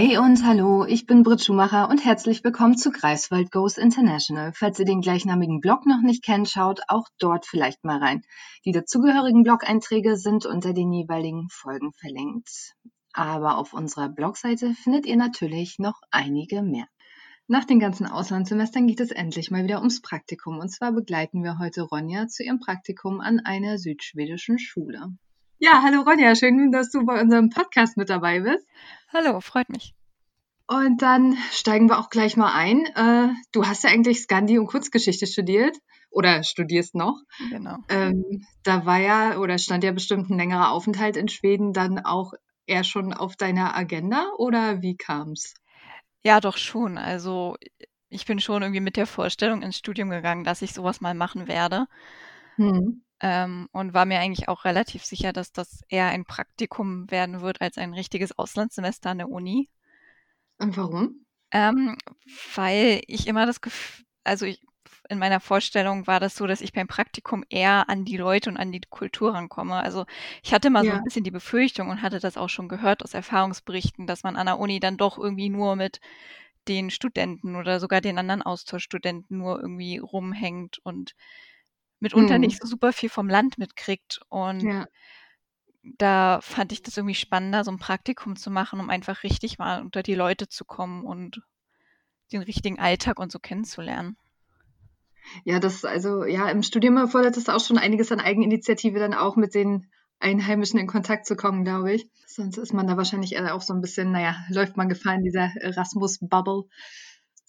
Hey 0.00 0.16
und 0.16 0.44
hallo, 0.46 0.84
ich 0.84 1.06
bin 1.06 1.24
Britt 1.24 1.42
Schumacher 1.42 1.90
und 1.90 2.04
herzlich 2.04 2.44
willkommen 2.44 2.76
zu 2.76 2.92
Greifswald 2.92 3.50
Goes 3.50 3.78
International. 3.78 4.52
Falls 4.54 4.78
ihr 4.78 4.84
den 4.84 5.00
gleichnamigen 5.00 5.60
Blog 5.60 5.86
noch 5.86 6.02
nicht 6.02 6.22
kennt, 6.22 6.48
schaut 6.48 6.78
auch 6.86 7.08
dort 7.18 7.46
vielleicht 7.46 7.82
mal 7.82 7.98
rein. 7.98 8.22
Die 8.64 8.70
dazugehörigen 8.70 9.42
Blog-Einträge 9.42 10.16
sind 10.16 10.46
unter 10.46 10.72
den 10.72 10.92
jeweiligen 10.92 11.48
Folgen 11.50 11.92
verlinkt. 11.94 12.76
Aber 13.12 13.58
auf 13.58 13.72
unserer 13.72 14.08
Blogseite 14.08 14.72
findet 14.72 15.04
ihr 15.04 15.16
natürlich 15.16 15.80
noch 15.80 16.00
einige 16.12 16.62
mehr. 16.62 16.86
Nach 17.48 17.64
den 17.64 17.80
ganzen 17.80 18.06
Auslandssemestern 18.06 18.86
geht 18.86 19.00
es 19.00 19.10
endlich 19.10 19.50
mal 19.50 19.64
wieder 19.64 19.78
ums 19.78 20.00
Praktikum. 20.00 20.60
Und 20.60 20.68
zwar 20.68 20.92
begleiten 20.92 21.42
wir 21.42 21.58
heute 21.58 21.82
Ronja 21.82 22.28
zu 22.28 22.44
ihrem 22.44 22.60
Praktikum 22.60 23.20
an 23.20 23.40
einer 23.40 23.78
südschwedischen 23.78 24.60
Schule. 24.60 25.08
Ja, 25.58 25.82
hallo 25.82 26.02
Ronja, 26.02 26.36
schön, 26.36 26.70
dass 26.70 26.92
du 26.92 27.04
bei 27.04 27.20
unserem 27.20 27.50
Podcast 27.50 27.96
mit 27.96 28.10
dabei 28.10 28.38
bist. 28.38 28.64
Hallo, 29.12 29.40
freut 29.40 29.68
mich. 29.70 29.94
Und 30.66 31.00
dann 31.00 31.36
steigen 31.50 31.88
wir 31.88 31.98
auch 31.98 32.10
gleich 32.10 32.36
mal 32.36 32.52
ein. 32.52 32.84
Äh, 32.94 33.32
du 33.52 33.66
hast 33.66 33.84
ja 33.84 33.90
eigentlich 33.90 34.20
Skandi 34.20 34.58
und 34.58 34.66
Kurzgeschichte 34.66 35.26
studiert 35.26 35.76
oder 36.10 36.44
studierst 36.44 36.94
noch. 36.94 37.22
Genau. 37.50 37.78
Ähm, 37.88 38.46
da 38.64 38.84
war 38.84 38.98
ja 38.98 39.38
oder 39.38 39.56
stand 39.56 39.82
ja 39.82 39.92
bestimmt 39.92 40.28
ein 40.28 40.36
längerer 40.36 40.72
Aufenthalt 40.72 41.16
in 41.16 41.28
Schweden 41.28 41.72
dann 41.72 41.98
auch 42.04 42.34
eher 42.66 42.84
schon 42.84 43.14
auf 43.14 43.34
deiner 43.36 43.74
Agenda 43.74 44.30
oder 44.36 44.82
wie 44.82 44.96
kam's? 44.96 45.54
Ja, 46.22 46.40
doch 46.40 46.58
schon. 46.58 46.98
Also 46.98 47.56
ich 48.10 48.26
bin 48.26 48.38
schon 48.38 48.60
irgendwie 48.60 48.80
mit 48.80 48.96
der 48.96 49.06
Vorstellung 49.06 49.62
ins 49.62 49.78
Studium 49.78 50.10
gegangen, 50.10 50.44
dass 50.44 50.60
ich 50.60 50.74
sowas 50.74 51.00
mal 51.00 51.14
machen 51.14 51.48
werde. 51.48 51.86
Hm. 52.56 53.02
Ähm, 53.20 53.68
und 53.72 53.94
war 53.94 54.04
mir 54.04 54.20
eigentlich 54.20 54.48
auch 54.48 54.64
relativ 54.64 55.04
sicher, 55.04 55.32
dass 55.32 55.52
das 55.52 55.82
eher 55.88 56.06
ein 56.06 56.24
Praktikum 56.24 57.10
werden 57.10 57.40
wird 57.40 57.60
als 57.60 57.76
ein 57.76 57.92
richtiges 57.92 58.38
Auslandssemester 58.38 59.10
an 59.10 59.18
der 59.18 59.28
Uni. 59.28 59.68
Und 60.58 60.76
warum? 60.76 61.24
Ähm, 61.50 61.96
weil 62.54 63.02
ich 63.06 63.26
immer 63.26 63.46
das 63.46 63.60
Gefühl, 63.60 64.04
also 64.24 64.46
ich, 64.46 64.62
in 65.08 65.18
meiner 65.18 65.40
Vorstellung 65.40 66.06
war 66.06 66.20
das 66.20 66.36
so, 66.36 66.46
dass 66.46 66.60
ich 66.60 66.72
beim 66.72 66.86
Praktikum 66.86 67.44
eher 67.48 67.88
an 67.88 68.04
die 68.04 68.18
Leute 68.18 68.50
und 68.50 68.56
an 68.56 68.72
die 68.72 68.82
Kultur 68.88 69.34
rankomme. 69.34 69.76
Also 69.76 70.04
ich 70.42 70.52
hatte 70.52 70.70
mal 70.70 70.84
ja. 70.84 70.92
so 70.92 70.98
ein 70.98 71.04
bisschen 71.04 71.24
die 71.24 71.30
Befürchtung 71.30 71.88
und 71.88 72.02
hatte 72.02 72.20
das 72.20 72.36
auch 72.36 72.48
schon 72.48 72.68
gehört 72.68 73.02
aus 73.02 73.14
Erfahrungsberichten, 73.14 74.06
dass 74.06 74.22
man 74.22 74.36
an 74.36 74.46
der 74.46 74.58
Uni 74.58 74.80
dann 74.80 74.96
doch 74.96 75.18
irgendwie 75.18 75.48
nur 75.48 75.76
mit 75.76 76.00
den 76.68 76.90
Studenten 76.90 77.56
oder 77.56 77.80
sogar 77.80 78.00
den 78.00 78.18
anderen 78.18 78.42
Austauschstudenten 78.42 79.38
nur 79.38 79.60
irgendwie 79.60 79.98
rumhängt 79.98 80.78
und 80.84 81.14
mitunter 82.00 82.34
hm. 82.34 82.40
nicht 82.40 82.60
so 82.60 82.66
super 82.66 82.92
viel 82.92 83.08
vom 83.08 83.28
Land 83.28 83.58
mitkriegt. 83.58 84.20
Und 84.28 84.60
ja. 84.60 84.86
da 85.82 86.40
fand 86.40 86.72
ich 86.72 86.82
das 86.82 86.96
irgendwie 86.96 87.14
spannender, 87.14 87.64
so 87.64 87.70
ein 87.70 87.78
Praktikum 87.78 88.36
zu 88.36 88.50
machen, 88.50 88.80
um 88.80 88.90
einfach 88.90 89.22
richtig 89.22 89.58
mal 89.58 89.80
unter 89.80 90.02
die 90.02 90.14
Leute 90.14 90.48
zu 90.48 90.64
kommen 90.64 91.04
und 91.04 91.42
den 92.32 92.42
richtigen 92.42 92.78
Alltag 92.78 93.18
und 93.18 93.32
so 93.32 93.38
kennenzulernen. 93.38 94.16
Ja, 95.44 95.58
das, 95.58 95.84
also, 95.84 96.24
ja, 96.24 96.48
im 96.48 96.62
Studium 96.62 96.96
erfordert 96.96 97.36
es 97.36 97.48
auch 97.48 97.60
schon 97.60 97.78
einiges 97.78 98.12
an 98.12 98.20
Eigeninitiative, 98.20 98.98
dann 98.98 99.14
auch 99.14 99.36
mit 99.36 99.54
den 99.54 99.86
Einheimischen 100.20 100.80
in 100.80 100.86
Kontakt 100.86 101.26
zu 101.26 101.36
kommen, 101.36 101.64
glaube 101.64 101.92
ich. 101.92 102.10
Sonst 102.26 102.56
ist 102.56 102.72
man 102.72 102.86
da 102.86 102.96
wahrscheinlich 102.96 103.38
auch 103.38 103.60
so 103.60 103.74
ein 103.74 103.80
bisschen, 103.80 104.10
naja, 104.10 104.36
läuft 104.48 104.76
man 104.76 104.88
Gefahr 104.88 105.14
in 105.14 105.22
dieser 105.22 105.50
Erasmus-Bubble 105.60 106.64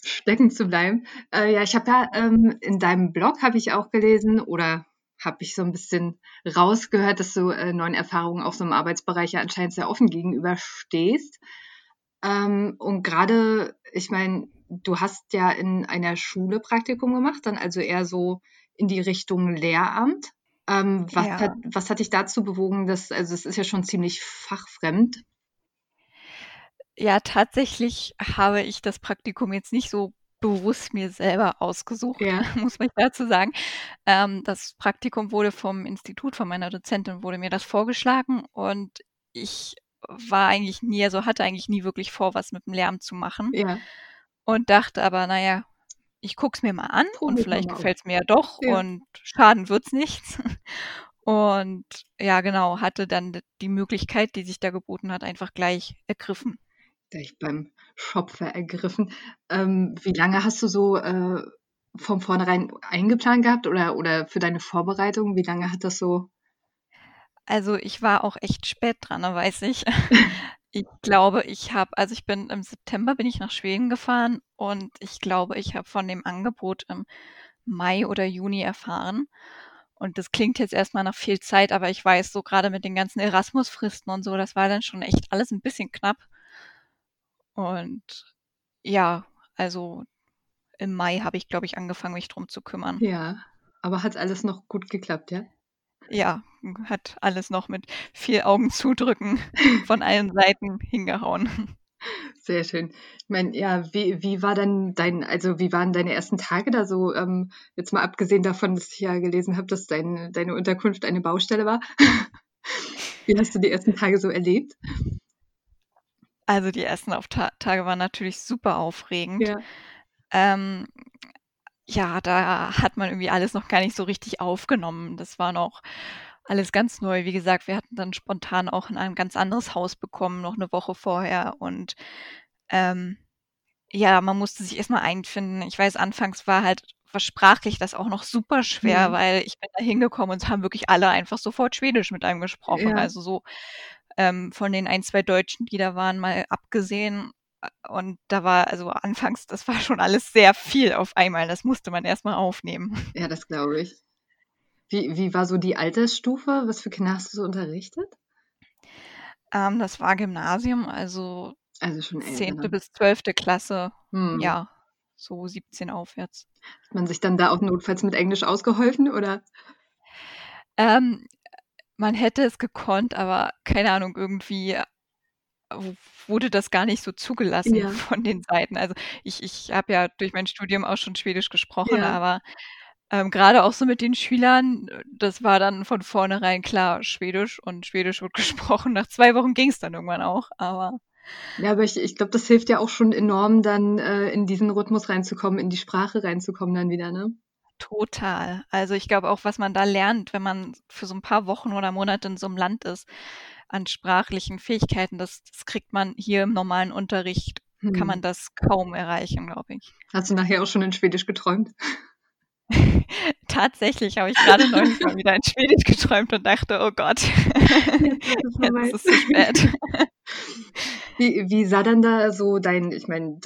stecken 0.03 0.49
zu 0.51 0.67
bleiben. 0.67 1.05
Äh, 1.33 1.53
ja, 1.53 1.61
ich 1.61 1.75
habe 1.75 1.89
ja 1.89 2.09
ähm, 2.13 2.57
in 2.61 2.79
deinem 2.79 3.11
Blog 3.11 3.41
habe 3.41 3.57
ich 3.57 3.71
auch 3.71 3.91
gelesen 3.91 4.39
oder 4.39 4.85
habe 5.23 5.37
ich 5.41 5.55
so 5.55 5.63
ein 5.63 5.71
bisschen 5.71 6.19
rausgehört, 6.55 7.19
dass 7.19 7.33
du 7.33 7.49
äh, 7.49 7.73
neuen 7.73 7.93
Erfahrungen 7.93 8.41
auf 8.41 8.55
so 8.55 8.63
einem 8.63 8.73
Arbeitsbereich 8.73 9.33
ja 9.33 9.41
anscheinend 9.41 9.73
sehr 9.73 9.89
offen 9.89 10.07
gegenüberstehst. 10.07 11.39
Ähm, 12.23 12.75
und 12.79 13.03
gerade, 13.03 13.75
ich 13.91 14.09
meine, 14.09 14.47
du 14.69 14.99
hast 14.99 15.33
ja 15.33 15.51
in 15.51 15.85
einer 15.85 16.15
Schule 16.15 16.59
Praktikum 16.59 17.13
gemacht, 17.13 17.45
dann 17.45 17.57
also 17.57 17.81
eher 17.81 18.05
so 18.05 18.41
in 18.75 18.87
die 18.87 19.01
Richtung 19.01 19.55
Lehramt. 19.55 20.31
Ähm, 20.67 21.07
was, 21.11 21.25
ja. 21.25 21.39
hat, 21.39 21.53
was 21.73 21.89
hat 21.89 21.99
dich 21.99 22.09
dazu 22.09 22.43
bewogen, 22.43 22.85
dass, 22.85 23.11
also 23.11 23.33
es 23.33 23.45
ist 23.45 23.55
ja 23.55 23.63
schon 23.63 23.83
ziemlich 23.83 24.21
fachfremd, 24.21 25.23
ja, 26.99 27.21
tatsächlich 27.21 28.13
habe 28.21 28.61
ich 28.61 28.81
das 28.81 28.99
Praktikum 28.99 29.53
jetzt 29.53 29.71
nicht 29.71 29.89
so 29.89 30.13
bewusst 30.41 30.93
mir 30.93 31.09
selber 31.09 31.61
ausgesucht, 31.61 32.21
ja. 32.21 32.41
muss 32.55 32.77
man 32.77 32.89
dazu 32.95 33.27
sagen. 33.27 33.51
Ähm, 34.05 34.43
das 34.43 34.75
Praktikum 34.77 35.31
wurde 35.31 35.51
vom 35.51 35.85
Institut, 35.85 36.35
von 36.35 36.47
meiner 36.47 36.69
Dozentin 36.69 37.23
wurde 37.23 37.37
mir 37.37 37.49
das 37.49 37.63
vorgeschlagen 37.63 38.43
und 38.51 38.99
ich 39.31 39.75
war 40.07 40.49
eigentlich 40.49 40.81
nie, 40.81 41.03
also 41.03 41.25
hatte 41.25 41.43
eigentlich 41.43 41.69
nie 41.69 41.83
wirklich 41.83 42.11
vor, 42.11 42.33
was 42.33 42.51
mit 42.51 42.65
dem 42.65 42.73
Lärm 42.73 42.99
zu 42.99 43.15
machen. 43.15 43.51
Ja. 43.53 43.77
Und 44.43 44.69
dachte 44.69 45.03
aber, 45.03 45.27
naja, 45.27 45.63
ich 46.21 46.35
gucke 46.35 46.57
es 46.57 46.63
mir 46.63 46.73
mal 46.73 46.87
an 46.87 47.05
Probier 47.13 47.37
und 47.37 47.43
vielleicht 47.43 47.69
gefällt 47.69 47.97
es 47.97 48.05
mir 48.05 48.15
ja 48.15 48.23
doch 48.25 48.59
ja. 48.61 48.77
und 48.77 49.03
schaden 49.13 49.69
wird 49.69 49.85
es 49.87 49.93
nichts. 49.93 50.39
Und 51.21 51.85
ja, 52.19 52.41
genau, 52.41 52.79
hatte 52.79 53.05
dann 53.05 53.39
die 53.61 53.69
Möglichkeit, 53.69 54.33
die 54.35 54.43
sich 54.43 54.59
da 54.59 54.71
geboten 54.71 55.11
hat, 55.11 55.23
einfach 55.23 55.53
gleich 55.53 55.93
ergriffen 56.07 56.57
gleich 57.09 57.37
beim 57.39 57.71
Schopfer 57.95 58.47
ergriffen. 58.47 59.11
Ähm, 59.49 59.95
wie 60.01 60.13
lange 60.13 60.43
hast 60.43 60.61
du 60.61 60.67
so 60.67 60.97
äh, 60.97 61.41
von 61.95 62.21
vornherein 62.21 62.71
eingeplant 62.81 63.43
gehabt 63.43 63.67
oder, 63.67 63.95
oder 63.95 64.27
für 64.27 64.39
deine 64.39 64.59
Vorbereitung? 64.59 65.35
Wie 65.35 65.43
lange 65.43 65.71
hat 65.71 65.83
das 65.83 65.97
so? 65.97 66.29
Also 67.45 67.75
ich 67.75 68.01
war 68.01 68.23
auch 68.23 68.37
echt 68.41 68.67
spät 68.67 68.97
dran, 69.01 69.21
ne, 69.21 69.33
weiß 69.33 69.63
ich. 69.63 69.83
ich 70.71 70.85
glaube, 71.01 71.43
ich 71.43 71.73
habe, 71.73 71.97
also 71.97 72.13
ich 72.13 72.25
bin 72.25 72.49
im 72.49 72.61
September 72.61 73.15
bin 73.15 73.25
ich 73.25 73.39
nach 73.39 73.51
Schweden 73.51 73.89
gefahren 73.89 74.39
und 74.55 74.91
ich 74.99 75.19
glaube, 75.19 75.57
ich 75.57 75.75
habe 75.75 75.89
von 75.89 76.07
dem 76.07 76.25
Angebot 76.25 76.83
im 76.89 77.05
Mai 77.65 78.05
oder 78.05 78.25
Juni 78.25 78.61
erfahren. 78.61 79.27
Und 79.95 80.17
das 80.17 80.31
klingt 80.31 80.59
jetzt 80.59 80.73
erstmal 80.73 81.03
nach 81.03 81.15
viel 81.15 81.39
Zeit, 81.39 81.71
aber 81.71 81.89
ich 81.89 82.03
weiß 82.05 82.31
so 82.31 82.41
gerade 82.41 82.69
mit 82.69 82.85
den 82.85 82.95
ganzen 82.95 83.19
Erasmus-Fristen 83.19 84.11
und 84.11 84.23
so, 84.23 84.37
das 84.37 84.55
war 84.55 84.69
dann 84.69 84.81
schon 84.81 85.01
echt 85.01 85.25
alles 85.31 85.51
ein 85.51 85.61
bisschen 85.61 85.91
knapp. 85.91 86.17
Und 87.59 88.33
ja, 88.83 89.25
also 89.55 90.03
im 90.77 90.93
Mai 90.93 91.19
habe 91.19 91.35
ich, 91.35 91.49
glaube 91.49 91.65
ich, 91.65 91.77
angefangen, 91.77 92.13
mich 92.13 92.29
drum 92.29 92.47
zu 92.47 92.61
kümmern. 92.61 92.99
Ja, 93.01 93.43
aber 93.81 94.01
hat 94.01 94.15
alles 94.15 94.45
noch 94.45 94.65
gut 94.69 94.89
geklappt, 94.89 95.31
ja? 95.31 95.43
Ja, 96.09 96.41
hat 96.85 97.17
alles 97.19 97.49
noch 97.49 97.67
mit 97.67 97.85
viel 98.13 98.43
Augen 98.43 98.69
zudrücken 98.71 99.39
von 99.85 100.01
allen 100.01 100.31
Seiten 100.33 100.79
hingehauen. 100.79 101.75
Sehr 102.39 102.63
schön. 102.63 102.93
Ich 103.23 103.29
meine, 103.29 103.55
ja, 103.57 103.93
wie, 103.93 104.23
wie 104.23 104.41
war 104.41 104.55
dann 104.55 104.93
dein, 104.93 105.25
also 105.25 105.59
wie 105.59 105.73
waren 105.73 105.91
deine 105.91 106.13
ersten 106.13 106.37
Tage 106.37 106.71
da 106.71 106.85
so? 106.85 107.13
Ähm, 107.13 107.51
jetzt 107.75 107.91
mal 107.91 108.03
abgesehen 108.03 108.41
davon, 108.41 108.75
dass 108.75 108.93
ich 108.93 109.01
ja 109.01 109.19
gelesen 109.19 109.57
habe, 109.57 109.67
dass 109.67 109.85
dein, 109.85 110.31
deine 110.31 110.55
Unterkunft 110.55 111.03
eine 111.03 111.19
Baustelle 111.19 111.65
war. 111.65 111.81
wie 113.25 113.37
hast 113.37 113.53
du 113.53 113.59
die 113.59 113.69
ersten 113.69 113.95
Tage 113.95 114.17
so 114.17 114.29
erlebt? 114.29 114.77
Also 116.49 116.71
die 116.71 116.83
ersten 116.83 117.13
auf 117.13 117.27
Ta 117.27 117.51
Tage 117.59 117.85
waren 117.85 117.99
natürlich 117.99 118.39
super 118.39 118.77
aufregend. 118.77 119.47
Ja. 119.47 119.59
Ähm, 120.31 120.87
ja, 121.85 122.21
da 122.21 122.75
hat 122.75 122.97
man 122.97 123.09
irgendwie 123.09 123.29
alles 123.29 123.53
noch 123.53 123.67
gar 123.67 123.81
nicht 123.81 123.95
so 123.95 124.01
richtig 124.01 124.39
aufgenommen. 124.41 125.15
Das 125.15 125.37
war 125.37 125.51
noch 125.53 125.83
alles 126.45 126.71
ganz 126.71 127.01
neu. 127.01 127.23
Wie 127.23 127.33
gesagt, 127.33 127.67
wir 127.67 127.75
hatten 127.75 127.95
dann 127.95 128.13
spontan 128.13 128.67
auch 128.67 128.89
in 128.89 128.97
ein 128.97 129.13
ganz 129.13 129.35
anderes 129.35 129.75
Haus 129.75 129.95
bekommen, 129.95 130.41
noch 130.41 130.55
eine 130.55 130.71
Woche 130.71 130.95
vorher. 130.95 131.53
Und 131.59 131.93
ähm, 132.69 133.19
ja, 133.91 134.19
man 134.19 134.39
musste 134.39 134.63
sich 134.63 134.75
erstmal 134.75 135.03
einfinden. 135.03 135.61
Ich 135.61 135.77
weiß, 135.77 135.97
anfangs 135.97 136.47
war 136.47 136.63
halt 136.63 136.81
was 137.11 137.23
sprachlich 137.23 137.77
das 137.77 137.93
auch 137.93 138.07
noch 138.07 138.23
super 138.23 138.63
schwer, 138.63 139.09
mhm. 139.09 139.13
weil 139.13 139.41
ich 139.43 139.59
bin 139.59 139.69
da 139.77 139.83
hingekommen 139.83 140.33
und 140.33 140.49
haben 140.49 140.63
wirklich 140.63 140.89
alle 140.89 141.09
einfach 141.09 141.37
sofort 141.37 141.75
Schwedisch 141.75 142.09
mit 142.09 142.25
einem 142.25 142.41
gesprochen. 142.41 142.89
Ja. 142.89 142.95
Also 142.95 143.21
so 143.21 143.43
ähm, 144.19 144.51
von 144.51 144.73
den 144.73 144.85
ein, 144.85 145.01
zwei 145.01 145.23
Deutschen, 145.23 145.65
die 145.65 145.77
da 145.77 145.95
waren, 145.95 146.19
mal 146.19 146.45
abgesehen. 146.49 147.31
Und 147.87 148.19
da 148.27 148.43
war, 148.43 148.67
also 148.67 148.89
anfangs, 148.89 149.47
das 149.47 149.65
war 149.67 149.75
schon 149.75 150.01
alles 150.01 150.33
sehr 150.33 150.53
viel 150.53 150.91
auf 150.91 151.15
einmal. 151.15 151.47
Das 151.47 151.63
musste 151.63 151.89
man 151.89 152.03
erstmal 152.03 152.33
aufnehmen. 152.33 152.97
Ja, 153.15 153.29
das 153.29 153.47
glaube 153.47 153.79
ich. 153.79 153.95
Wie, 154.89 155.15
wie 155.15 155.33
war 155.33 155.45
so 155.45 155.57
die 155.57 155.77
Altersstufe? 155.77 156.63
Was 156.65 156.81
für 156.81 156.89
Kinder 156.89 157.13
hast 157.13 157.31
du 157.31 157.37
so 157.37 157.43
unterrichtet? 157.43 158.13
Ähm, 159.53 159.79
das 159.79 160.01
war 160.01 160.17
Gymnasium, 160.17 160.89
also, 160.89 161.53
also 161.79 162.01
schon 162.01 162.21
10. 162.21 162.57
bis 162.69 162.91
12. 162.91 163.21
Klasse. 163.35 163.93
Hm. 164.11 164.39
Ja, 164.41 164.69
so 165.15 165.47
17 165.47 165.89
aufwärts. 165.89 166.45
Hat 166.87 166.95
man 166.95 167.07
sich 167.07 167.21
dann 167.21 167.37
da 167.37 167.51
auch 167.51 167.61
notfalls 167.61 168.03
mit 168.03 168.15
Englisch 168.15 168.43
ausgeholfen 168.43 169.09
oder? 169.09 169.43
Ähm, 170.75 171.25
man 171.99 172.15
hätte 172.15 172.43
es 172.43 172.57
gekonnt, 172.57 173.13
aber 173.13 173.51
keine 173.65 173.91
Ahnung, 173.91 174.15
irgendwie 174.15 174.71
äh, 174.71 174.85
wurde 176.27 176.49
das 176.49 176.71
gar 176.71 176.85
nicht 176.85 177.03
so 177.03 177.11
zugelassen 177.11 177.75
ja. 177.75 177.89
von 177.89 178.23
den 178.23 178.41
Seiten. 178.41 178.77
Also 178.77 178.93
ich, 179.23 179.43
ich 179.43 179.71
habe 179.71 179.91
ja 179.91 180.07
durch 180.17 180.31
mein 180.31 180.47
Studium 180.47 180.85
auch 180.85 180.97
schon 180.97 181.15
Schwedisch 181.15 181.49
gesprochen, 181.49 181.97
ja. 181.97 182.09
aber 182.09 182.39
ähm, 183.11 183.31
gerade 183.31 183.63
auch 183.63 183.73
so 183.73 183.85
mit 183.85 183.99
den 183.99 184.13
Schülern, 184.13 184.87
das 185.11 185.43
war 185.43 185.59
dann 185.59 185.83
von 185.83 186.01
vornherein 186.01 186.61
klar 186.61 187.03
Schwedisch 187.03 187.59
und 187.61 187.85
Schwedisch 187.85 188.21
wird 188.21 188.33
gesprochen. 188.35 188.93
Nach 188.93 189.07
zwei 189.07 189.35
Wochen 189.35 189.53
ging 189.53 189.69
es 189.69 189.79
dann 189.79 189.93
irgendwann 189.93 190.21
auch, 190.21 190.49
aber. 190.57 190.99
Ja, 191.57 191.71
aber 191.71 191.83
ich, 191.83 191.97
ich 191.97 192.15
glaube, 192.15 192.31
das 192.31 192.47
hilft 192.47 192.69
ja 192.69 192.79
auch 192.79 192.89
schon 192.89 193.11
enorm, 193.11 193.61
dann 193.61 193.99
äh, 193.99 194.29
in 194.29 194.45
diesen 194.45 194.69
Rhythmus 194.69 195.09
reinzukommen, 195.09 195.59
in 195.59 195.69
die 195.69 195.77
Sprache 195.77 196.23
reinzukommen 196.23 196.73
dann 196.73 196.89
wieder, 196.89 197.11
ne? 197.11 197.33
Total. 197.79 198.65
Also 198.69 198.93
ich 198.93 199.07
glaube 199.07 199.29
auch, 199.29 199.39
was 199.43 199.57
man 199.57 199.73
da 199.73 199.85
lernt, 199.85 200.33
wenn 200.33 200.43
man 200.43 200.73
für 200.89 201.05
so 201.05 201.15
ein 201.15 201.21
paar 201.21 201.45
Wochen 201.47 201.73
oder 201.73 201.91
Monate 201.91 202.27
in 202.27 202.37
so 202.37 202.45
einem 202.45 202.57
Land 202.57 202.83
ist, 202.83 203.07
an 203.69 203.87
sprachlichen 203.87 204.59
Fähigkeiten, 204.59 205.17
das, 205.17 205.43
das 205.43 205.65
kriegt 205.65 205.93
man 205.93 206.13
hier 206.17 206.43
im 206.43 206.53
normalen 206.53 206.91
Unterricht, 206.91 207.61
hm. 207.79 207.93
kann 207.93 208.07
man 208.07 208.21
das 208.21 208.53
kaum 208.55 208.93
erreichen, 208.93 209.47
glaube 209.47 209.75
ich. 209.75 209.93
Hast 210.13 210.29
du 210.29 210.35
nachher 210.35 210.61
auch 210.61 210.67
schon 210.67 210.81
in 210.81 210.91
Schwedisch 210.91 211.25
geträumt? 211.25 211.69
Tatsächlich 213.47 214.17
habe 214.17 214.29
ich 214.31 214.37
gerade 214.37 214.69
neulich 214.69 214.99
mal 214.99 215.15
wieder 215.15 215.35
in 215.35 215.43
Schwedisch 215.43 215.83
geträumt 215.85 216.33
und 216.33 216.45
dachte, 216.45 216.79
oh 216.81 216.91
Gott, 216.91 217.21
jetzt 217.21 218.59
ist 218.59 218.93
es 218.93 219.03
zu 219.03 219.13
spät. 219.13 219.69
Wie, 221.19 221.49
wie 221.49 221.65
sah 221.65 221.83
dann 221.83 222.01
da 222.01 222.31
so 222.31 222.59
dein, 222.59 222.91
ich 222.91 223.07
meine, 223.07 223.39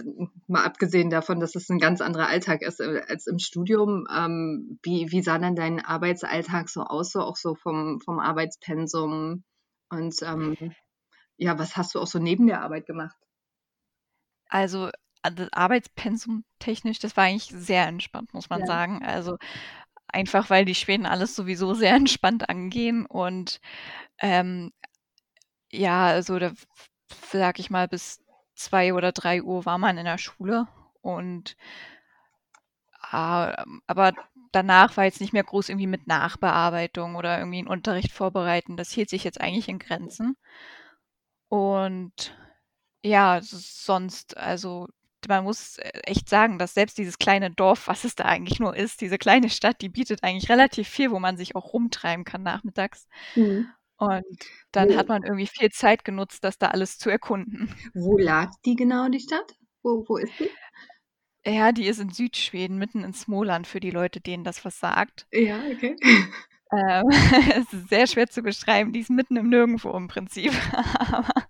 mal 0.47 0.63
abgesehen 0.63 1.09
davon, 1.09 1.39
dass 1.39 1.55
es 1.55 1.69
ein 1.69 1.79
ganz 1.79 2.01
anderer 2.01 2.27
Alltag 2.27 2.61
ist 2.61 2.79
äh, 2.79 3.01
als 3.07 3.27
im 3.27 3.39
Studium, 3.39 4.07
ähm, 4.15 4.79
wie, 4.83 5.11
wie 5.11 5.23
sah 5.23 5.39
dann 5.39 5.55
dein 5.55 5.83
Arbeitsalltag 5.83 6.69
so 6.69 6.83
aus, 6.83 7.11
so 7.11 7.21
auch 7.21 7.35
so 7.35 7.55
vom, 7.55 7.99
vom 8.01 8.19
Arbeitspensum 8.19 9.43
und 9.89 10.15
ähm, 10.21 10.55
ja, 11.37 11.57
was 11.57 11.75
hast 11.75 11.95
du 11.95 11.99
auch 11.99 12.07
so 12.07 12.19
neben 12.19 12.47
der 12.47 12.61
Arbeit 12.61 12.85
gemacht? 12.85 13.15
Also 14.49 14.89
also 15.23 15.47
Arbeitspensum 15.51 16.43
technisch, 16.59 16.99
das 16.99 17.17
war 17.17 17.23
eigentlich 17.23 17.49
sehr 17.49 17.87
entspannt, 17.87 18.33
muss 18.33 18.49
man 18.49 18.59
ja. 18.61 18.65
sagen. 18.65 19.03
Also 19.03 19.37
einfach, 20.07 20.49
weil 20.49 20.65
die 20.65 20.75
Schweden 20.75 21.05
alles 21.05 21.35
sowieso 21.35 21.73
sehr 21.73 21.95
entspannt 21.95 22.49
angehen 22.49 23.05
und 23.05 23.59
ähm, 24.19 24.71
ja, 25.71 26.05
also 26.05 26.37
da 26.37 26.51
sag 27.31 27.59
ich 27.59 27.69
mal, 27.69 27.87
bis 27.87 28.21
zwei 28.55 28.93
oder 28.93 29.11
drei 29.11 29.41
Uhr 29.41 29.65
war 29.65 29.77
man 29.77 29.97
in 29.97 30.05
der 30.05 30.17
Schule 30.17 30.67
und 31.01 31.55
äh, 33.11 33.53
aber 33.87 34.13
danach 34.51 34.95
war 34.97 35.05
jetzt 35.05 35.21
nicht 35.21 35.33
mehr 35.33 35.43
groß 35.43 35.69
irgendwie 35.69 35.87
mit 35.87 36.07
Nachbearbeitung 36.07 37.15
oder 37.15 37.39
irgendwie 37.39 37.59
einen 37.59 37.67
Unterricht 37.67 38.11
vorbereiten. 38.11 38.77
Das 38.77 38.91
hielt 38.91 39.09
sich 39.09 39.23
jetzt 39.23 39.41
eigentlich 39.41 39.67
in 39.67 39.79
Grenzen. 39.79 40.37
Und 41.49 42.35
ja, 43.03 43.39
sonst, 43.41 44.37
also 44.37 44.87
man 45.27 45.43
muss 45.43 45.77
echt 46.03 46.29
sagen, 46.29 46.59
dass 46.59 46.73
selbst 46.73 46.97
dieses 46.97 47.17
kleine 47.17 47.51
Dorf, 47.51 47.87
was 47.87 48.03
es 48.03 48.15
da 48.15 48.25
eigentlich 48.25 48.59
nur 48.59 48.75
ist, 48.75 49.01
diese 49.01 49.17
kleine 49.17 49.49
Stadt, 49.49 49.81
die 49.81 49.89
bietet 49.89 50.23
eigentlich 50.23 50.49
relativ 50.49 50.87
viel, 50.87 51.11
wo 51.11 51.19
man 51.19 51.37
sich 51.37 51.55
auch 51.55 51.73
rumtreiben 51.73 52.25
kann 52.25 52.43
nachmittags. 52.43 53.07
Mhm. 53.35 53.67
Und 54.05 54.23
dann 54.71 54.89
wo, 54.89 54.95
hat 54.95 55.07
man 55.07 55.23
irgendwie 55.23 55.47
viel 55.47 55.69
Zeit 55.71 56.05
genutzt, 56.05 56.43
das 56.43 56.57
da 56.57 56.67
alles 56.67 56.97
zu 56.97 57.09
erkunden. 57.09 57.73
Wo 57.93 58.17
lag 58.17 58.51
die 58.65 58.75
genau, 58.75 59.09
die 59.09 59.19
Stadt? 59.19 59.55
Wo, 59.81 60.05
wo 60.07 60.17
ist 60.17 60.33
die? 60.39 60.49
Ja, 61.45 61.71
die 61.73 61.87
ist 61.87 61.99
in 61.99 62.09
Südschweden, 62.09 62.77
mitten 62.77 63.03
in 63.03 63.13
Smoland, 63.13 63.67
für 63.67 63.79
die 63.79 63.91
Leute, 63.91 64.21
denen 64.21 64.43
das 64.43 64.63
was 64.63 64.79
sagt. 64.79 65.27
Ja, 65.31 65.59
okay. 65.71 65.95
Ähm, 66.71 67.03
es 67.55 67.73
ist 67.73 67.89
sehr 67.89 68.07
schwer 68.07 68.27
zu 68.27 68.41
beschreiben, 68.41 68.93
die 68.93 69.01
ist 69.01 69.09
mitten 69.09 69.35
im 69.35 69.49
Nirgendwo 69.49 69.91
im 69.91 70.07
Prinzip. 70.07 70.53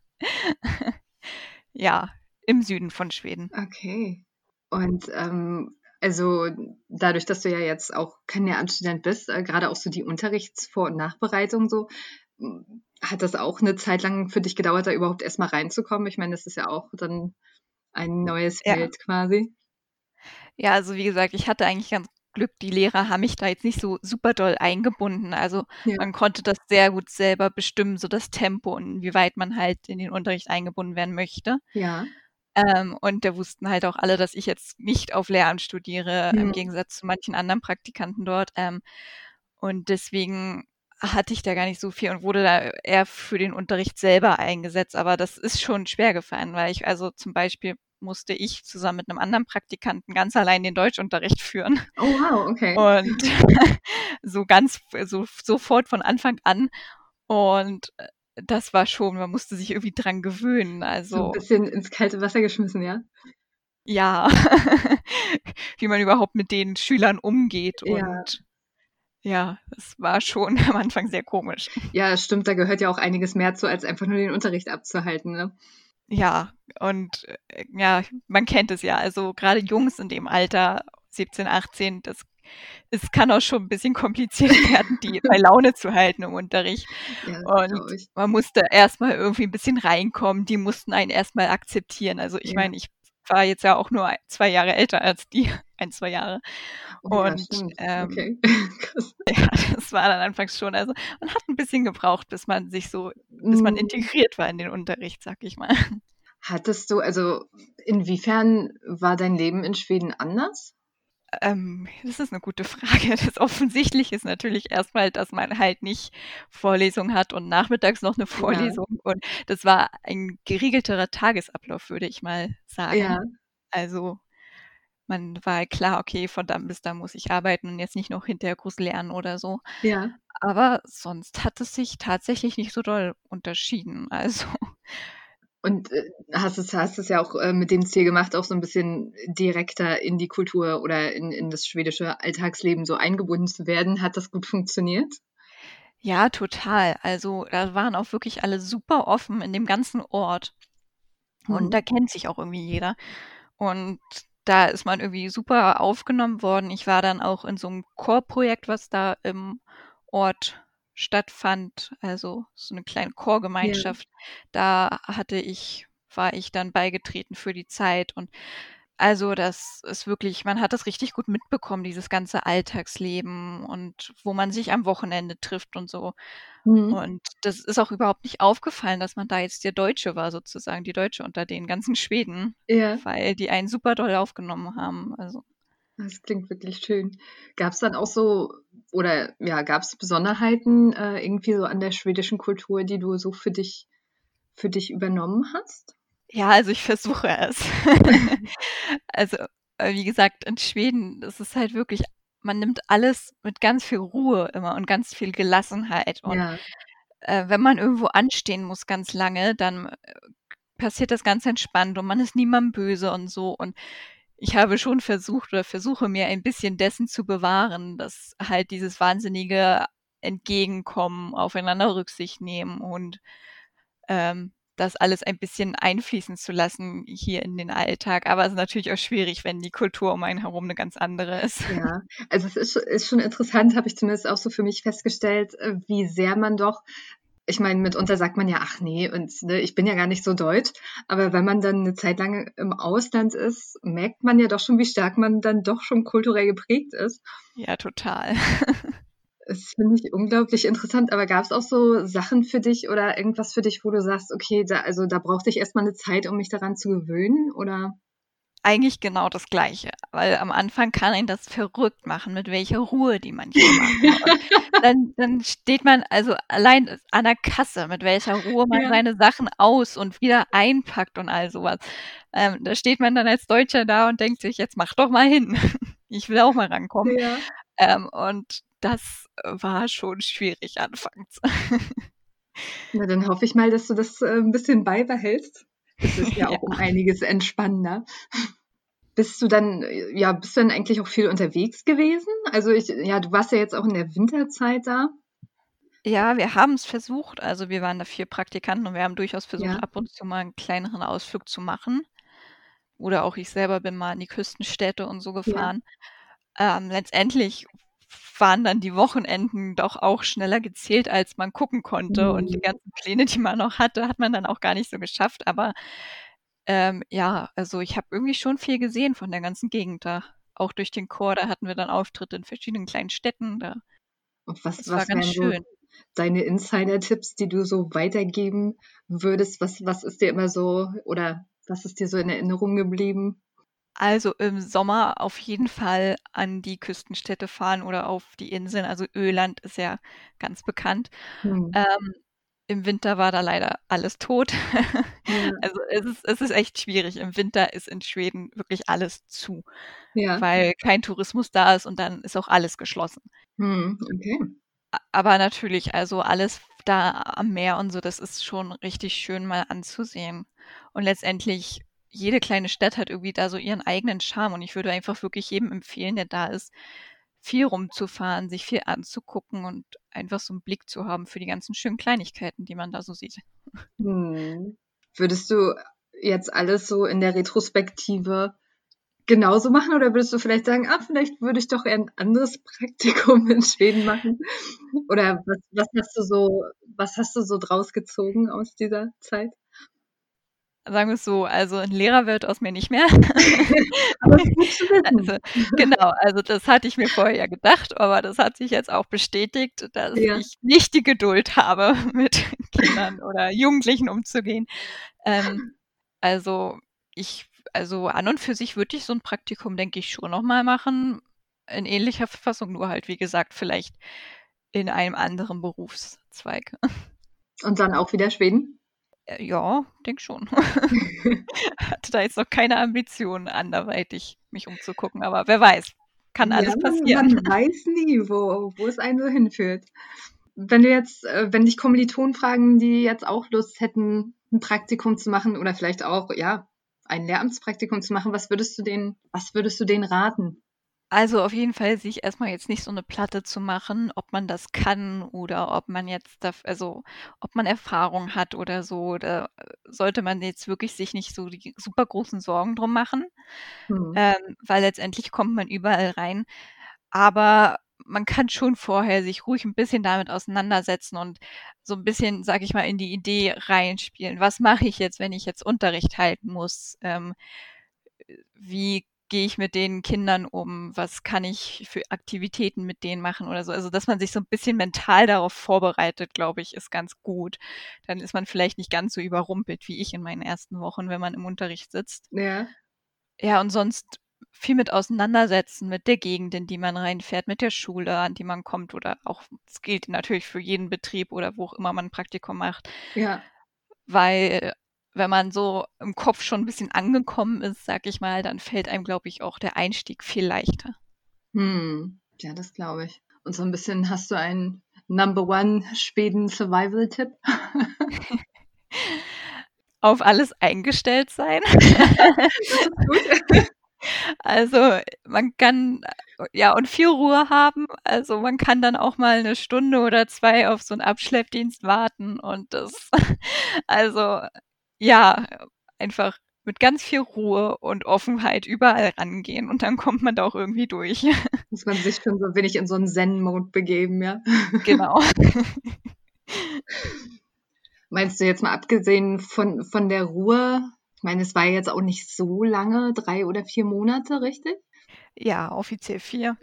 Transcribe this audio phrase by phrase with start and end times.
[1.74, 2.10] ja,
[2.48, 3.52] im Süden von Schweden.
[3.54, 4.26] Okay.
[4.70, 6.50] Und ähm, also
[6.90, 10.88] dadurch, dass du ja jetzt auch kein Lehramtsstudent bist, äh, gerade auch so die Unterrichtsvor-
[10.88, 11.88] und Nachbereitung so,
[13.02, 16.08] hat das auch eine Zeit lang für dich gedauert, da überhaupt erstmal reinzukommen?
[16.08, 17.34] Ich meine, das ist ja auch dann
[17.92, 19.06] ein neues Feld ja.
[19.06, 19.54] quasi.
[20.56, 23.64] Ja, also wie gesagt, ich hatte eigentlich ganz Glück, die Lehrer haben mich da jetzt
[23.64, 25.34] nicht so super doll eingebunden.
[25.34, 25.96] Also ja.
[25.98, 29.78] man konnte das sehr gut selber bestimmen, so das Tempo und wie weit man halt
[29.88, 31.58] in den Unterricht eingebunden werden möchte.
[31.74, 32.06] Ja.
[32.56, 36.42] Ähm, und da wussten halt auch alle, dass ich jetzt nicht auf Lehramt studiere, mhm.
[36.42, 38.50] im Gegensatz zu manchen anderen Praktikanten dort.
[38.56, 38.82] Ähm,
[39.58, 40.66] und deswegen
[41.04, 44.40] hatte ich da gar nicht so viel und wurde da eher für den Unterricht selber
[44.40, 44.96] eingesetzt.
[44.96, 49.10] Aber das ist schon schwer gefallen, weil ich also zum Beispiel musste ich zusammen mit
[49.10, 51.80] einem anderen Praktikanten ganz allein den Deutschunterricht führen.
[51.98, 52.76] Oh wow, okay.
[52.78, 53.22] Und
[54.22, 56.70] so ganz, so sofort von Anfang an.
[57.28, 57.94] Und
[58.36, 60.84] das war schon, man musste sich irgendwie dran gewöhnen.
[60.84, 63.02] Also so ein bisschen ins kalte Wasser geschmissen, ja?
[63.86, 64.30] Ja,
[65.78, 67.96] wie man überhaupt mit den Schülern umgeht ja.
[67.96, 68.44] und
[69.24, 71.70] ja, es war schon am Anfang sehr komisch.
[71.94, 75.32] Ja, stimmt, da gehört ja auch einiges mehr zu, als einfach nur den Unterricht abzuhalten,
[75.32, 75.52] ne?
[76.08, 78.98] Ja, und äh, ja, man kennt es ja.
[78.98, 82.18] Also gerade Jungs in dem Alter, 17, 18, das
[82.90, 86.86] es kann auch schon ein bisschen kompliziert werden, die bei Laune zu halten im Unterricht.
[87.26, 90.46] Ja, und man musste erstmal irgendwie ein bisschen reinkommen.
[90.46, 92.20] Die mussten einen erstmal akzeptieren.
[92.20, 92.56] Also ich ja.
[92.56, 92.90] meine, ich
[93.30, 96.42] war jetzt ja auch nur zwei Jahre älter als die, ein, zwei Jahre.
[97.04, 98.38] Oh, und ja, ähm, okay.
[99.30, 100.76] ja, das war dann anfangs schon.
[100.76, 103.78] Also man hat ein bisschen gebraucht, bis man sich so, bis man mm.
[103.78, 105.76] integriert war in den Unterricht, sag ich mal.
[106.42, 107.46] Hattest du, also
[107.86, 110.76] inwiefern war dein Leben in Schweden anders?
[111.42, 113.16] Ähm, das ist eine gute Frage.
[113.26, 116.14] Das Offensichtliche ist natürlich erstmal, dass man halt nicht
[116.50, 118.88] Vorlesung hat und nachmittags noch eine Vorlesung.
[118.90, 119.12] Ja.
[119.12, 123.00] Und das war ein geregelterer Tagesablauf, würde ich mal sagen.
[123.00, 123.22] Ja.
[123.72, 124.20] Also
[125.08, 128.26] man war klar, okay, von dann bis da muss ich arbeiten und jetzt nicht noch
[128.26, 129.60] hinterher groß lernen oder so.
[129.82, 130.12] Ja.
[130.42, 134.08] Aber sonst hat es sich tatsächlich nicht so doll unterschieden.
[134.12, 134.46] Also
[135.64, 138.54] und äh, hast es, hast es ja auch äh, mit dem Ziel gemacht, auch so
[138.54, 143.66] ein bisschen direkter in die Kultur oder in, in das schwedische Alltagsleben so eingebunden zu
[143.66, 144.02] werden.
[144.02, 145.16] Hat das gut funktioniert?
[146.00, 146.98] Ja, total.
[147.02, 150.54] Also da waren auch wirklich alle super offen in dem ganzen Ort.
[151.48, 151.72] Und mhm.
[151.72, 152.96] da kennt sich auch irgendwie jeder.
[153.56, 154.00] Und
[154.44, 156.72] da ist man irgendwie super aufgenommen worden.
[156.72, 159.62] Ich war dann auch in so einem Chorprojekt, was da im
[160.08, 160.63] Ort
[160.94, 164.08] stattfand, also so eine kleine Chorgemeinschaft.
[164.08, 164.18] Ja.
[164.52, 168.30] Da hatte ich, war ich dann beigetreten für die Zeit und
[168.98, 174.34] also das ist wirklich, man hat das richtig gut mitbekommen, dieses ganze Alltagsleben und wo
[174.34, 176.14] man sich am Wochenende trifft und so.
[176.64, 176.94] Mhm.
[176.94, 180.84] Und das ist auch überhaupt nicht aufgefallen, dass man da jetzt der Deutsche war, sozusagen,
[180.84, 183.04] die Deutsche unter den ganzen Schweden, ja.
[183.04, 185.16] weil die einen super doll aufgenommen haben.
[185.18, 185.44] Also
[185.98, 187.18] Das klingt wirklich schön.
[187.56, 188.54] Gab es dann auch so,
[188.92, 193.32] oder ja, gab es Besonderheiten äh, irgendwie so an der schwedischen Kultur, die du so
[193.32, 193.88] für dich,
[194.54, 195.96] für dich übernommen hast?
[196.30, 197.64] Ja, also ich versuche es.
[199.08, 199.38] also,
[199.78, 202.02] äh, wie gesagt, in Schweden, das ist halt wirklich,
[202.42, 206.24] man nimmt alles mit ganz viel Ruhe immer und ganz viel Gelassenheit.
[206.24, 206.58] Und ja.
[207.22, 210.14] äh, wenn man irgendwo anstehen muss ganz lange, dann äh,
[210.80, 213.56] passiert das ganz entspannt und man ist niemandem böse und so.
[213.56, 213.76] Und
[214.38, 219.00] ich habe schon versucht oder versuche mir ein bisschen dessen zu bewahren, dass halt dieses
[219.00, 219.86] wahnsinnige
[220.22, 223.20] Entgegenkommen, aufeinander Rücksicht nehmen und
[224.08, 228.28] ähm, das alles ein bisschen einfließen zu lassen hier in den Alltag.
[228.28, 231.42] Aber es ist natürlich auch schwierig, wenn die Kultur um einen herum eine ganz andere
[231.42, 231.62] ist.
[231.70, 235.54] Ja, also es ist, ist schon interessant, habe ich zumindest auch so für mich festgestellt,
[235.60, 236.82] äh, wie sehr man doch
[237.46, 240.24] ich meine, mitunter sagt man ja, ach nee, und ne, ich bin ja gar nicht
[240.24, 240.72] so deutsch.
[241.08, 244.78] Aber wenn man dann eine Zeit lang im Ausland ist, merkt man ja doch schon,
[244.78, 247.22] wie stark man dann doch schon kulturell geprägt ist.
[247.56, 248.36] Ja, total.
[249.46, 251.12] Das finde ich unglaublich interessant.
[251.12, 254.32] Aber gab es auch so Sachen für dich oder irgendwas für dich, wo du sagst,
[254.34, 257.52] okay, da, also da brauchte ich erstmal eine Zeit, um mich daran zu gewöhnen?
[257.54, 257.94] Oder?
[258.66, 263.20] Eigentlich genau das Gleiche, weil am Anfang kann ihn das verrückt machen, mit welcher Ruhe
[263.20, 264.16] die manche machen.
[264.82, 268.90] dann, dann steht man also allein an der Kasse, mit welcher Ruhe man ja.
[268.90, 271.78] seine Sachen aus und wieder einpackt und all sowas.
[272.32, 275.28] Ähm, da steht man dann als Deutscher da und denkt sich, jetzt mach doch mal
[275.28, 275.58] hin.
[276.08, 277.18] ich will auch mal rankommen.
[277.20, 277.38] Ja.
[277.78, 281.40] Ähm, und das war schon schwierig anfangs.
[282.94, 285.66] Na, dann hoffe ich mal, dass du das äh, ein bisschen beibehältst.
[286.04, 286.60] Das ist ja auch ja.
[286.62, 288.06] um einiges entspannender.
[289.16, 292.34] Bist du dann, ja, bist du dann eigentlich auch viel unterwegs gewesen?
[292.52, 295.10] Also ich, ja, du warst ja jetzt auch in der Winterzeit da.
[296.06, 297.42] Ja, wir haben es versucht.
[297.42, 299.80] Also wir waren da vier Praktikanten und wir haben durchaus versucht, ja.
[299.80, 302.02] ab und zu mal einen kleineren Ausflug zu machen.
[302.98, 305.84] Oder auch ich selber bin mal in die Küstenstädte und so gefahren.
[306.60, 306.78] Ja.
[306.78, 307.66] Ähm, letztendlich
[308.44, 312.26] waren dann die Wochenenden doch auch schneller gezählt, als man gucken konnte.
[312.26, 312.32] Mhm.
[312.32, 312.62] Und die mhm.
[312.62, 315.48] ganzen Pläne, die man noch hatte, hat man dann auch gar nicht so geschafft.
[315.48, 315.72] Aber
[316.66, 320.26] ähm, ja, also ich habe irgendwie schon viel gesehen von der ganzen Gegend da.
[320.56, 323.60] Auch durch den Chor, da hatten wir dann Auftritte in verschiedenen kleinen Städten.
[323.60, 323.78] Da.
[324.44, 325.64] Und was, das was war ganz schön.
[326.14, 328.76] Deine Insider-Tipps, die du so weitergeben
[329.08, 329.62] würdest?
[329.62, 333.42] Was, was ist dir immer so oder was ist dir so in Erinnerung geblieben?
[333.96, 338.86] Also im Sommer auf jeden Fall an die Küstenstädte fahren oder auf die Inseln.
[338.86, 340.00] Also Öland ist ja
[340.40, 341.10] ganz bekannt.
[341.42, 341.72] Hm.
[341.76, 342.14] Ähm,
[342.68, 344.52] Im Winter war da leider alles tot.
[344.52, 345.52] Ja.
[345.62, 347.16] Also es ist, es ist echt schwierig.
[347.18, 349.64] Im Winter ist in Schweden wirklich alles zu,
[350.14, 350.42] ja.
[350.42, 353.22] weil kein Tourismus da ist und dann ist auch alles geschlossen.
[353.58, 354.40] Hm, okay.
[355.14, 359.66] Aber natürlich, also alles da am Meer und so, das ist schon richtig schön mal
[359.70, 360.46] anzusehen.
[360.92, 361.82] Und letztendlich
[362.14, 365.50] jede kleine Stadt hat irgendwie da so ihren eigenen Charme und ich würde einfach wirklich
[365.50, 366.72] jedem empfehlen, der da ist,
[367.42, 371.74] viel rumzufahren, sich viel anzugucken und einfach so einen Blick zu haben für die ganzen
[371.74, 373.36] schönen Kleinigkeiten, die man da so sieht.
[374.00, 374.78] Hm.
[375.16, 375.74] Würdest du
[376.22, 378.54] jetzt alles so in der Retrospektive
[379.26, 382.60] genauso machen oder würdest du vielleicht sagen, ah, vielleicht würde ich doch eher ein anderes
[382.80, 384.40] Praktikum in Schweden machen?
[385.10, 386.64] Oder was, was hast du so,
[386.96, 389.50] was hast du so draus gezogen aus dieser Zeit?
[390.86, 393.06] Sagen wir es so, also ein Lehrer wird aus mir nicht mehr.
[394.20, 394.38] aber
[395.06, 395.38] also,
[395.78, 399.06] genau, also das hatte ich mir vorher ja gedacht, aber das hat sich jetzt auch
[399.06, 400.38] bestätigt, dass ja.
[400.38, 404.68] ich nicht die Geduld habe, mit Kindern oder Jugendlichen umzugehen.
[405.26, 405.76] Ähm,
[406.20, 406.78] also
[407.16, 410.66] ich, also an und für sich würde ich so ein Praktikum, denke ich, schon nochmal
[410.66, 411.22] machen.
[411.70, 413.96] In ähnlicher Verfassung, nur halt, wie gesagt, vielleicht
[414.74, 416.74] in einem anderen Berufszweig.
[417.64, 418.80] Und dann auch wieder Schweden?
[419.26, 420.50] Äh, ja, denke schon.
[421.78, 425.94] Hatte da jetzt noch keine Ambitionen, anderweitig mich umzugucken, aber wer weiß,
[426.34, 427.28] kann alles ja, passieren.
[427.28, 429.86] Man weiß nie, wo, wo es einen so hinführt.
[430.56, 435.18] Wenn du jetzt, äh, wenn dich Kommilitonen fragen, die jetzt auch Lust hätten, ein Praktikum
[435.18, 436.68] zu machen oder vielleicht auch, ja,
[437.06, 440.63] ein Lehramtspraktikum zu machen, was würdest du denen, was würdest du denen raten?
[441.14, 444.48] Also auf jeden Fall sich erstmal jetzt nicht so eine Platte zu machen, ob man
[444.48, 447.04] das kann oder ob man jetzt da also
[447.40, 449.20] ob man Erfahrung hat oder so.
[449.20, 449.50] Da
[449.86, 453.26] sollte man jetzt wirklich sich nicht so die super großen Sorgen drum machen,
[453.90, 454.16] Mhm.
[454.16, 456.46] ähm, weil letztendlich kommt man überall rein.
[457.12, 461.40] Aber man kann schon vorher sich ruhig ein bisschen damit auseinandersetzen und
[461.84, 464.40] so ein bisschen, sage ich mal, in die Idee reinspielen.
[464.40, 466.98] Was mache ich jetzt, wenn ich jetzt Unterricht halten muss?
[467.02, 467.34] Ähm,
[468.56, 470.96] wie gehe ich mit den Kindern um?
[470.96, 473.72] Was kann ich für Aktivitäten mit denen machen oder so?
[473.72, 477.58] Also, dass man sich so ein bisschen mental darauf vorbereitet, glaube ich, ist ganz gut.
[478.08, 481.22] Dann ist man vielleicht nicht ganz so überrumpelt wie ich in meinen ersten Wochen, wenn
[481.22, 482.28] man im Unterricht sitzt.
[482.32, 482.68] Ja.
[483.40, 484.20] Ja, und sonst
[484.52, 488.44] viel mit auseinandersetzen, mit der Gegend, in die man reinfährt, mit der Schule, an die
[488.44, 492.06] man kommt oder auch, es gilt natürlich für jeden Betrieb oder wo auch immer man
[492.06, 492.90] ein Praktikum macht.
[493.16, 493.42] Ja.
[494.06, 494.74] Weil
[495.14, 498.90] wenn man so im Kopf schon ein bisschen angekommen ist, sag ich mal, dann fällt
[498.90, 500.96] einem, glaube ich, auch der Einstieg viel leichter.
[501.54, 503.22] Hm, ja, das glaube ich.
[503.44, 507.30] Und so ein bisschen hast du einen Number One Schweden Survival Tipp?
[510.02, 511.62] Auf alles eingestellt sein.
[511.64, 513.68] das ist gut.
[514.40, 516.02] Also man kann
[516.52, 517.88] ja und viel Ruhe haben.
[518.04, 522.40] Also man kann dann auch mal eine Stunde oder zwei auf so einen Abschleppdienst warten
[522.40, 523.10] und das
[523.88, 524.42] also
[525.04, 525.46] ja,
[526.00, 530.56] einfach mit ganz viel Ruhe und Offenheit überall rangehen und dann kommt man da auch
[530.56, 531.24] irgendwie durch.
[531.70, 534.40] Muss man sich schon so ein wenig in so einen Zen-Mode begeben, ja.
[534.86, 535.22] Genau.
[538.10, 540.82] Meinst du jetzt mal abgesehen von, von der Ruhe,
[541.18, 544.76] ich meine, es war jetzt auch nicht so lange, drei oder vier Monate, richtig?
[545.36, 546.56] Ja, offiziell vier.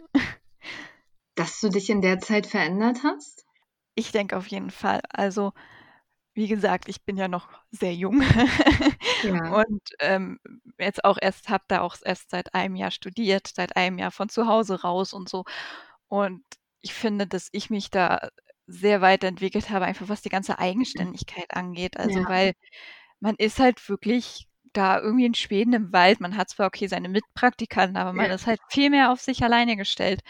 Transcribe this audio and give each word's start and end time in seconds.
Dass 1.35 1.59
du 1.59 1.69
dich 1.69 1.91
in 1.91 2.01
der 2.01 2.19
Zeit 2.19 2.47
verändert 2.47 3.03
hast? 3.03 3.45
Ich 3.93 4.11
denke 4.11 4.35
auf 4.37 4.47
jeden 4.47 4.71
Fall. 4.71 5.01
Also 5.09 5.53
wie 6.33 6.47
gesagt, 6.47 6.87
ich 6.87 7.03
bin 7.03 7.17
ja 7.17 7.27
noch 7.27 7.49
sehr 7.71 7.93
jung 7.93 8.21
ja. 9.23 9.53
und 9.53 9.81
ähm, 9.99 10.39
jetzt 10.79 11.03
auch 11.03 11.17
erst 11.21 11.49
habe 11.49 11.63
da 11.67 11.81
auch 11.81 11.95
erst 12.03 12.29
seit 12.29 12.53
einem 12.53 12.75
Jahr 12.75 12.91
studiert, 12.91 13.51
seit 13.53 13.75
einem 13.75 13.97
Jahr 13.97 14.11
von 14.11 14.29
zu 14.29 14.47
Hause 14.47 14.81
raus 14.81 15.13
und 15.13 15.27
so. 15.27 15.43
Und 16.07 16.43
ich 16.81 16.93
finde, 16.93 17.27
dass 17.27 17.49
ich 17.51 17.69
mich 17.69 17.89
da 17.89 18.29
sehr 18.65 19.01
weiterentwickelt 19.01 19.69
habe, 19.69 19.85
einfach 19.85 20.07
was 20.09 20.21
die 20.21 20.29
ganze 20.29 20.59
Eigenständigkeit 20.59 21.53
angeht. 21.53 21.97
Also 21.97 22.19
ja. 22.19 22.29
weil 22.29 22.53
man 23.19 23.35
ist 23.35 23.59
halt 23.59 23.87
wirklich 23.89 24.47
da 24.73 24.99
irgendwie 24.99 25.25
in 25.25 25.33
Schweden 25.33 25.73
im 25.73 25.93
Wald. 25.93 26.21
Man 26.21 26.37
hat 26.37 26.49
zwar 26.49 26.67
okay 26.67 26.87
seine 26.87 27.09
Mitpraktikanten, 27.09 27.97
aber 27.97 28.13
man 28.13 28.27
ja. 28.27 28.33
ist 28.33 28.47
halt 28.47 28.61
viel 28.69 28.89
mehr 28.89 29.11
auf 29.11 29.19
sich 29.19 29.43
alleine 29.43 29.75
gestellt. 29.75 30.21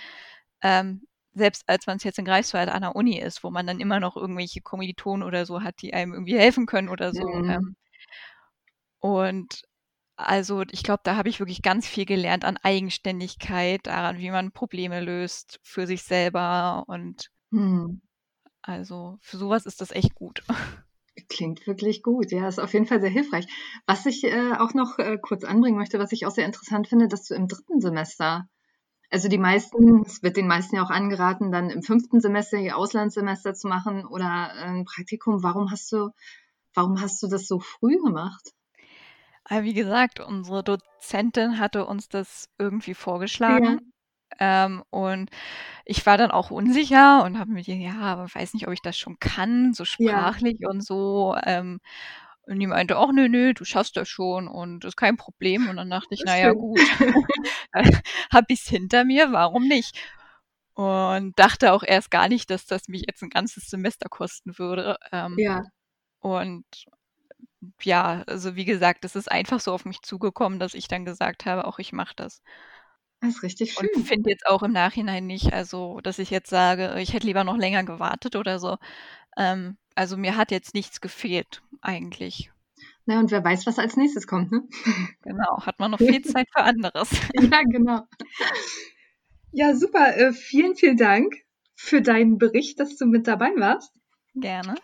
Ähm, 0.63 1.07
selbst 1.33 1.63
als 1.67 1.87
man 1.87 1.97
es 1.97 2.03
jetzt 2.03 2.19
in 2.19 2.25
Greifswald 2.25 2.69
an 2.69 2.81
der 2.81 2.95
Uni 2.95 3.19
ist, 3.19 3.43
wo 3.43 3.51
man 3.51 3.67
dann 3.67 3.79
immer 3.79 3.99
noch 3.99 4.17
irgendwelche 4.17 4.61
Kommilitonen 4.61 5.25
oder 5.25 5.45
so 5.45 5.61
hat, 5.61 5.75
die 5.81 5.93
einem 5.93 6.13
irgendwie 6.13 6.37
helfen 6.37 6.65
können 6.65 6.89
oder 6.89 7.13
so. 7.13 7.25
Mhm. 7.27 7.49
Ähm, 7.49 7.75
und 8.99 9.61
also 10.15 10.63
ich 10.71 10.83
glaube, 10.83 11.01
da 11.03 11.15
habe 11.15 11.29
ich 11.29 11.39
wirklich 11.39 11.61
ganz 11.61 11.87
viel 11.87 12.05
gelernt 12.05 12.45
an 12.45 12.57
Eigenständigkeit, 12.61 13.87
daran, 13.87 14.19
wie 14.19 14.29
man 14.29 14.51
Probleme 14.51 15.01
löst 15.01 15.59
für 15.63 15.87
sich 15.87 16.03
selber 16.03 16.83
und 16.87 17.31
mhm. 17.49 18.01
also 18.61 19.17
für 19.21 19.37
sowas 19.37 19.65
ist 19.65 19.81
das 19.81 19.91
echt 19.91 20.15
gut. 20.15 20.43
Klingt 21.29 21.65
wirklich 21.67 22.03
gut, 22.03 22.31
ja, 22.31 22.47
ist 22.47 22.59
auf 22.59 22.73
jeden 22.73 22.85
Fall 22.85 23.01
sehr 23.01 23.09
hilfreich. 23.09 23.45
Was 23.85 24.05
ich 24.05 24.23
äh, 24.23 24.53
auch 24.57 24.73
noch 24.73 24.97
äh, 24.97 25.17
kurz 25.21 25.43
anbringen 25.43 25.77
möchte, 25.77 25.99
was 25.99 26.11
ich 26.11 26.25
auch 26.25 26.31
sehr 26.31 26.45
interessant 26.45 26.87
finde, 26.87 27.07
dass 27.07 27.25
du 27.25 27.35
im 27.35 27.47
dritten 27.47 27.81
Semester 27.81 28.47
also 29.11 29.27
die 29.27 29.37
meisten, 29.37 30.03
es 30.05 30.23
wird 30.23 30.37
den 30.37 30.47
meisten 30.47 30.77
ja 30.77 30.83
auch 30.83 30.89
angeraten, 30.89 31.51
dann 31.51 31.69
im 31.69 31.83
fünften 31.83 32.21
Semester 32.21 32.57
ihr 32.57 32.77
Auslandssemester 32.77 33.53
zu 33.53 33.67
machen 33.67 34.05
oder 34.05 34.53
ein 34.53 34.85
Praktikum. 34.85 35.43
Warum 35.43 35.69
hast 35.69 35.91
du, 35.91 36.11
warum 36.73 36.99
hast 37.01 37.21
du 37.21 37.27
das 37.27 37.47
so 37.47 37.59
früh 37.59 37.97
gemacht? 38.01 38.53
Ah, 39.43 39.63
wie 39.63 39.73
gesagt, 39.73 40.21
unsere 40.21 40.63
Dozentin 40.63 41.59
hatte 41.59 41.85
uns 41.85 42.07
das 42.07 42.47
irgendwie 42.57 42.93
vorgeschlagen. 42.93 43.65
Ja. 44.39 44.65
Ähm, 44.65 44.83
und 44.91 45.29
ich 45.83 46.05
war 46.05 46.17
dann 46.17 46.31
auch 46.31 46.51
unsicher 46.51 47.25
und 47.25 47.37
habe 47.37 47.51
mir 47.51 47.63
gedacht, 47.63 47.81
ja, 47.81 47.99
aber 47.99 48.27
weiß 48.33 48.53
nicht, 48.53 48.65
ob 48.65 48.73
ich 48.73 48.81
das 48.81 48.97
schon 48.97 49.19
kann, 49.19 49.73
so 49.73 49.83
sprachlich 49.83 50.57
ja. 50.59 50.69
und 50.69 50.85
so. 50.85 51.35
Ähm, 51.43 51.81
und 52.47 52.59
die 52.59 52.67
meinte, 52.67 52.97
ach 52.97 53.11
nö, 53.13 53.29
nö, 53.29 53.53
du 53.53 53.63
schaffst 53.65 53.95
das 53.97 54.09
schon 54.09 54.47
und 54.47 54.83
das 54.83 54.89
ist 54.89 54.97
kein 54.97 55.17
Problem. 55.17 55.69
Und 55.69 55.77
dann 55.77 55.89
dachte 55.89 56.13
ich, 56.13 56.23
naja, 56.25 56.53
gut, 56.53 56.79
hab 58.31 58.45
ich's 58.49 58.67
hinter 58.67 59.05
mir, 59.05 59.31
warum 59.31 59.67
nicht? 59.67 59.97
Und 60.73 61.37
dachte 61.37 61.73
auch 61.73 61.83
erst 61.83 62.09
gar 62.11 62.27
nicht, 62.27 62.49
dass 62.49 62.65
das 62.65 62.87
mich 62.87 63.03
jetzt 63.07 63.21
ein 63.21 63.29
ganzes 63.29 63.69
Semester 63.69 64.09
kosten 64.09 64.57
würde. 64.57 64.97
Ähm, 65.11 65.35
ja. 65.37 65.63
Und 66.19 66.65
ja, 67.81 68.23
also 68.27 68.55
wie 68.55 68.65
gesagt, 68.65 69.05
es 69.05 69.15
ist 69.15 69.31
einfach 69.31 69.59
so 69.59 69.73
auf 69.73 69.85
mich 69.85 70.01
zugekommen, 70.01 70.59
dass 70.59 70.73
ich 70.73 70.87
dann 70.87 71.05
gesagt 71.05 71.45
habe, 71.45 71.65
auch 71.65 71.79
ich 71.79 71.93
mache 71.93 72.15
das. 72.15 72.41
Das 73.19 73.35
ist 73.35 73.43
richtig 73.43 73.73
schön. 73.73 73.89
Und 73.95 74.07
finde 74.07 74.31
jetzt 74.31 74.47
auch 74.47 74.63
im 74.63 74.71
Nachhinein 74.71 75.27
nicht, 75.27 75.53
also 75.53 75.99
dass 76.01 76.17
ich 76.17 76.31
jetzt 76.31 76.49
sage, 76.49 76.99
ich 76.99 77.13
hätte 77.13 77.27
lieber 77.27 77.43
noch 77.43 77.57
länger 77.57 77.83
gewartet 77.83 78.35
oder 78.35 78.57
so. 78.57 78.77
Ähm, 79.37 79.77
also 79.95 80.17
mir 80.17 80.37
hat 80.37 80.51
jetzt 80.51 80.73
nichts 80.73 81.01
gefehlt 81.01 81.61
eigentlich. 81.81 82.51
Na, 83.05 83.19
und 83.19 83.31
wer 83.31 83.43
weiß, 83.43 83.65
was 83.65 83.79
als 83.79 83.97
nächstes 83.97 84.27
kommt, 84.27 84.51
ne? 84.51 84.63
Genau, 85.23 85.65
hat 85.65 85.79
man 85.79 85.91
noch 85.91 85.97
viel 85.99 86.21
Zeit 86.21 86.47
für 86.53 86.63
anderes. 86.63 87.09
ja, 87.33 87.61
genau. 87.63 88.07
Ja, 89.51 89.75
super. 89.75 90.15
Äh, 90.15 90.33
vielen, 90.33 90.75
vielen 90.75 90.97
Dank 90.97 91.35
für 91.75 92.01
deinen 92.01 92.37
Bericht, 92.37 92.79
dass 92.79 92.97
du 92.97 93.05
mit 93.05 93.27
dabei 93.27 93.51
warst. 93.57 93.93
Gerne. 94.35 94.75